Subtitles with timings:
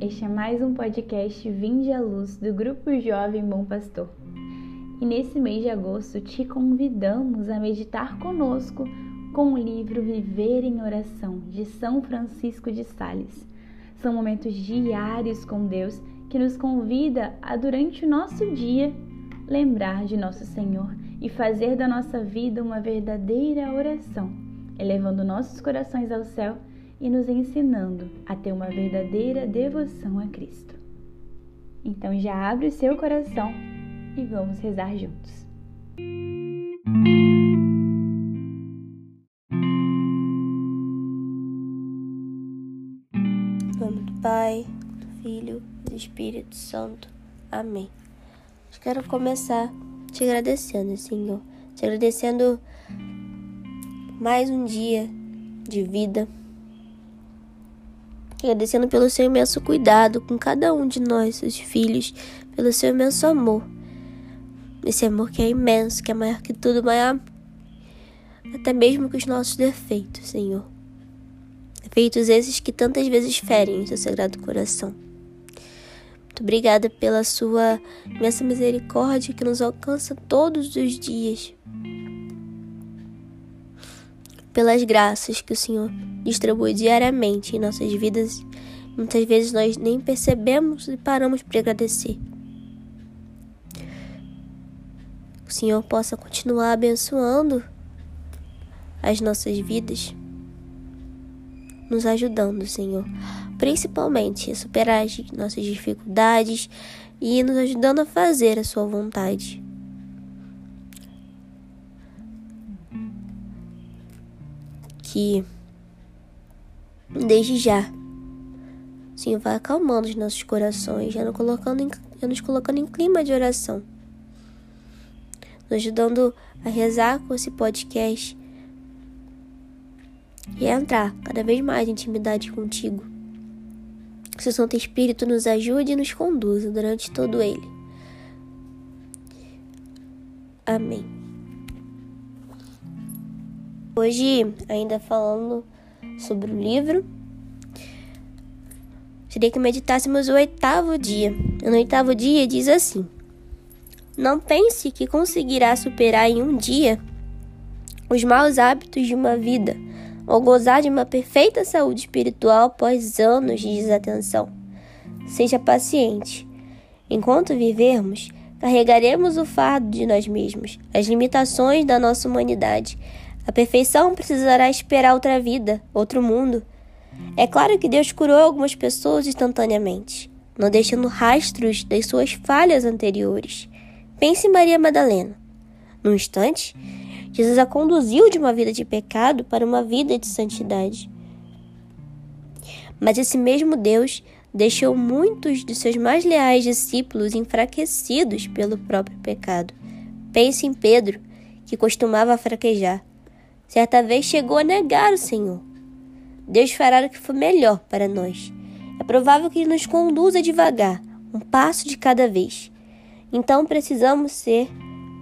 [0.00, 4.08] Este é mais um podcast Vinde à Luz do Grupo Jovem Bom Pastor.
[5.00, 8.84] E nesse mês de agosto te convidamos a meditar conosco
[9.32, 13.48] com o livro Viver em Oração de São Francisco de Sales.
[13.96, 18.92] São momentos diários com Deus que nos convida a, durante o nosso dia,
[19.46, 24.30] lembrar de nosso Senhor e fazer da nossa vida uma verdadeira oração,
[24.78, 26.58] elevando nossos corações ao céu
[27.02, 30.72] e nos ensinando a ter uma verdadeira devoção a Cristo.
[31.84, 33.52] Então já abre o seu coração
[34.16, 35.44] e vamos rezar juntos.
[35.98, 36.78] Em
[43.80, 44.64] nome do Pai,
[44.94, 47.08] do Filho do Espírito Santo.
[47.50, 47.90] Amém.
[48.80, 49.72] Quero começar
[50.12, 51.40] te agradecendo, Senhor.
[51.74, 52.60] Te agradecendo
[54.20, 55.08] mais um dia
[55.68, 56.28] de vida
[58.42, 62.12] agradecendo pelo seu imenso cuidado com cada um de nós, seus filhos,
[62.54, 63.62] pelo seu imenso amor.
[64.84, 67.18] Esse amor que é imenso, que é maior que tudo, maior
[68.54, 70.64] até mesmo que os nossos defeitos, Senhor.
[71.82, 74.94] Defeitos esses que tantas vezes ferem o seu sagrado coração.
[76.24, 81.54] Muito obrigada pela sua imensa misericórdia que nos alcança todos os dias.
[84.52, 85.90] Pelas graças que o Senhor
[86.22, 88.44] distribui diariamente em nossas vidas.
[88.96, 92.18] Muitas vezes nós nem percebemos e paramos para agradecer.
[95.48, 97.62] O Senhor possa continuar abençoando
[99.02, 100.14] as nossas vidas,
[101.90, 103.04] nos ajudando, Senhor,
[103.58, 106.70] principalmente a superar as nossas dificuldades
[107.20, 109.61] e nos ajudando a fazer a Sua vontade.
[115.12, 115.44] Que
[117.10, 117.92] desde já.
[119.14, 123.22] Sim, vai acalmando os nossos corações, já nos colocando em, já nos colocando em clima
[123.22, 123.82] de oração.
[125.64, 126.34] Nos ajudando
[126.64, 128.36] a rezar com esse podcast
[130.58, 133.04] e a entrar cada vez mais em intimidade contigo.
[134.38, 137.70] Que o Santo Espírito nos ajude e nos conduza durante todo ele.
[140.64, 141.21] Amém.
[143.94, 145.62] Hoje, ainda falando
[146.18, 147.04] sobre o livro.
[149.28, 151.30] Seria que meditássemos o oitavo dia.
[151.62, 153.06] No oitavo dia diz assim:
[154.16, 156.98] Não pense que conseguirá superar em um dia
[158.08, 159.76] os maus hábitos de uma vida
[160.26, 164.48] ou gozar de uma perfeita saúde espiritual após anos de desatenção.
[165.26, 166.48] Seja paciente.
[167.10, 172.96] Enquanto vivermos, carregaremos o fardo de nós mesmos, as limitações da nossa humanidade
[173.46, 176.62] a perfeição precisará esperar outra vida, outro mundo.
[177.36, 183.68] É claro que Deus curou algumas pessoas instantaneamente, não deixando rastros das suas falhas anteriores.
[184.18, 185.36] Pense em Maria Madalena.
[186.02, 186.74] Num instante,
[187.32, 191.10] Jesus a conduziu de uma vida de pecado para uma vida de santidade.
[193.00, 194.22] Mas esse mesmo Deus
[194.54, 199.74] deixou muitos de seus mais leais discípulos enfraquecidos pelo próprio pecado.
[200.32, 201.20] Pense em Pedro,
[201.66, 203.02] que costumava fraquejar.
[203.72, 205.58] Certa vez chegou a negar o Senhor.
[206.46, 208.52] Deus fará o que for melhor para nós.
[209.00, 211.02] É provável que Ele nos conduza devagar,
[211.32, 212.70] um passo de cada vez.
[213.32, 214.68] Então precisamos ser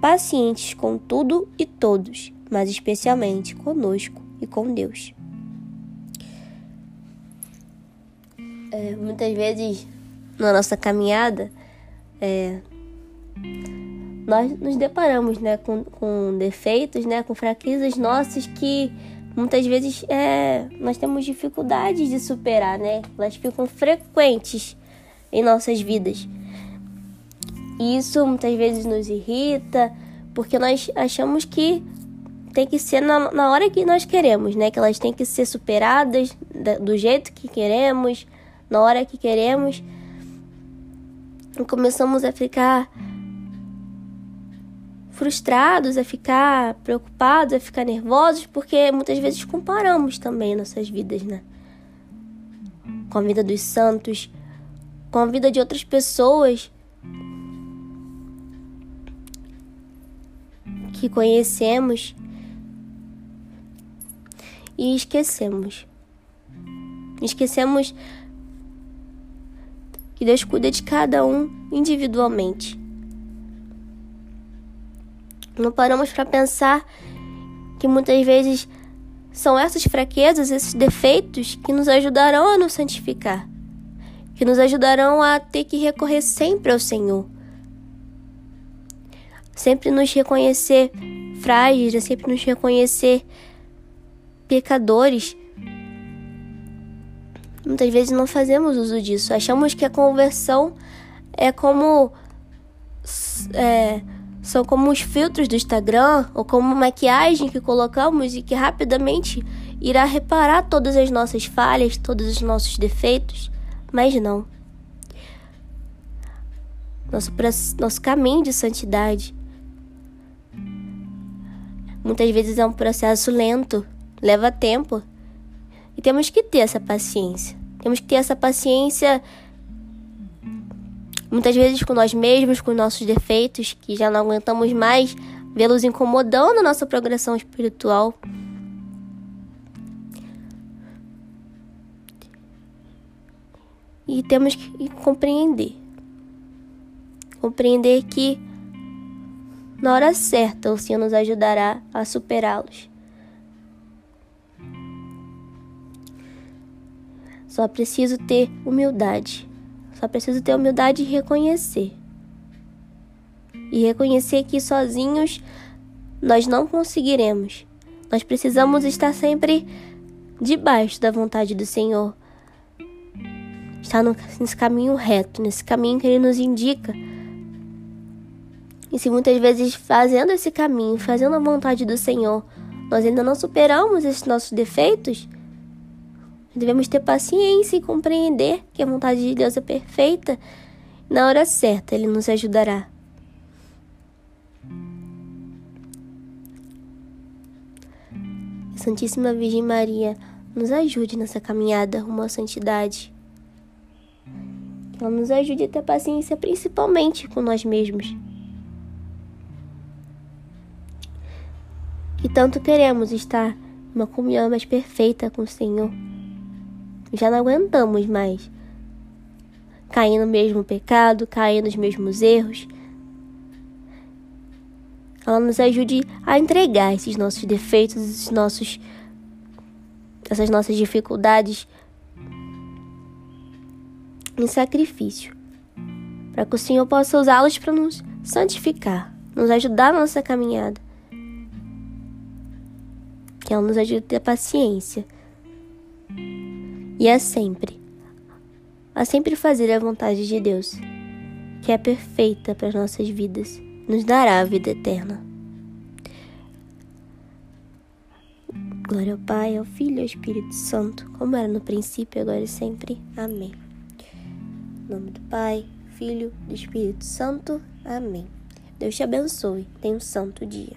[0.00, 5.14] pacientes com tudo e todos, mas especialmente conosco e com Deus.
[8.72, 9.86] É, muitas vezes
[10.36, 11.52] na nossa caminhada,
[12.20, 12.58] é,
[14.26, 18.92] nós nos deparamos né, com, com defeitos, né, com fraquezas nossas que
[19.36, 23.02] muitas vezes é, nós temos dificuldades de superar, né?
[23.16, 24.76] Elas ficam frequentes
[25.32, 26.28] em nossas vidas.
[27.78, 29.92] E isso muitas vezes nos irrita,
[30.34, 31.82] porque nós achamos que
[32.52, 34.70] tem que ser na, na hora que nós queremos, né?
[34.70, 36.36] Que elas têm que ser superadas
[36.80, 38.26] do jeito que queremos,
[38.68, 39.82] na hora que queremos.
[41.58, 42.90] E começamos a ficar
[45.20, 51.42] frustrados, a ficar preocupados, a ficar nervosos, porque muitas vezes comparamos também nossas vidas, né?
[53.10, 54.32] Com a vida dos santos,
[55.10, 56.72] com a vida de outras pessoas
[60.94, 62.16] que conhecemos
[64.78, 65.86] e esquecemos.
[67.20, 67.94] Esquecemos
[70.14, 72.79] que Deus cuida de cada um individualmente.
[75.60, 76.84] Não paramos para pensar
[77.78, 78.68] que muitas vezes
[79.32, 83.48] são essas fraquezas, esses defeitos que nos ajudarão a nos santificar,
[84.34, 87.26] que nos ajudarão a ter que recorrer sempre ao Senhor.
[89.54, 90.90] Sempre nos reconhecer
[91.40, 93.24] frágeis, sempre nos reconhecer
[94.48, 95.36] pecadores.
[97.64, 99.34] Muitas vezes não fazemos uso disso.
[99.34, 100.74] Achamos que a conversão
[101.36, 102.12] é como.
[103.54, 104.00] É,
[104.42, 109.44] são como os filtros do Instagram ou como maquiagem que colocamos e que rapidamente
[109.80, 113.50] irá reparar todas as nossas falhas, todos os nossos defeitos,
[113.92, 114.46] mas não.
[117.10, 117.32] Nosso,
[117.78, 119.34] nosso caminho de santidade
[122.02, 123.86] muitas vezes é um processo lento,
[124.20, 125.02] leva tempo.
[125.96, 127.56] E temos que ter essa paciência.
[127.80, 129.22] Temos que ter essa paciência
[131.30, 135.16] muitas vezes com nós mesmos, com nossos defeitos, que já não aguentamos mais
[135.54, 138.14] vê-los incomodando a nossa progressão espiritual.
[144.06, 145.76] E temos que compreender.
[147.40, 148.38] Compreender que
[149.80, 152.90] na hora certa o Senhor nos ajudará a superá-los.
[157.48, 159.49] Só preciso ter humildade.
[160.00, 161.92] Só preciso ter humildade e reconhecer.
[163.70, 165.42] E reconhecer que sozinhos
[166.20, 167.66] nós não conseguiremos.
[168.10, 169.66] Nós precisamos estar sempre
[170.40, 172.14] debaixo da vontade do Senhor.
[173.82, 176.92] Estar nesse caminho reto, nesse caminho que Ele nos indica
[178.92, 182.44] e se muitas vezes fazendo esse caminho, fazendo a vontade do Senhor,
[182.90, 185.28] nós ainda não superamos esses nossos defeitos,
[186.54, 190.38] devemos ter paciência e compreender que a vontade de Deus é perfeita.
[191.08, 192.88] Na hora certa, Ele nos ajudará.
[198.76, 200.16] Santíssima Virgem Maria,
[200.54, 203.12] nos ajude nessa caminhada rumo à santidade.
[204.92, 208.14] Que ela nos ajude a ter paciência, principalmente com nós mesmos.
[212.20, 213.56] que tanto queremos estar
[213.94, 215.90] numa comunhão mais perfeita com o Senhor.
[217.12, 218.50] Já não aguentamos mais
[219.90, 222.68] cair no mesmo pecado, cair nos mesmos erros.
[225.26, 228.80] Ela nos ajude a entregar esses nossos defeitos, esses nossos,
[230.28, 231.68] essas nossas dificuldades
[234.38, 235.36] em sacrifício,
[236.32, 240.80] para que o Senhor possa usá-los para nos santificar, nos ajudar na nossa caminhada
[243.50, 245.04] que ela nos ajude a ter paciência.
[247.00, 247.80] E a sempre,
[248.94, 250.74] a sempre fazer a vontade de Deus,
[251.62, 253.58] que é perfeita para as nossas vidas,
[253.88, 255.24] nos dará a vida eterna.
[258.86, 262.46] Glória ao Pai, ao Filho e ao Espírito Santo, como era no princípio, agora e
[262.46, 263.00] sempre.
[263.16, 263.54] Amém.
[264.84, 265.64] Em nome do Pai,
[265.96, 267.62] Filho e Espírito Santo.
[267.82, 268.26] Amém.
[268.78, 269.66] Deus te abençoe.
[269.80, 270.76] Tenha um santo dia.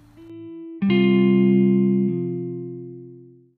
[0.81, 1.20] Thank you.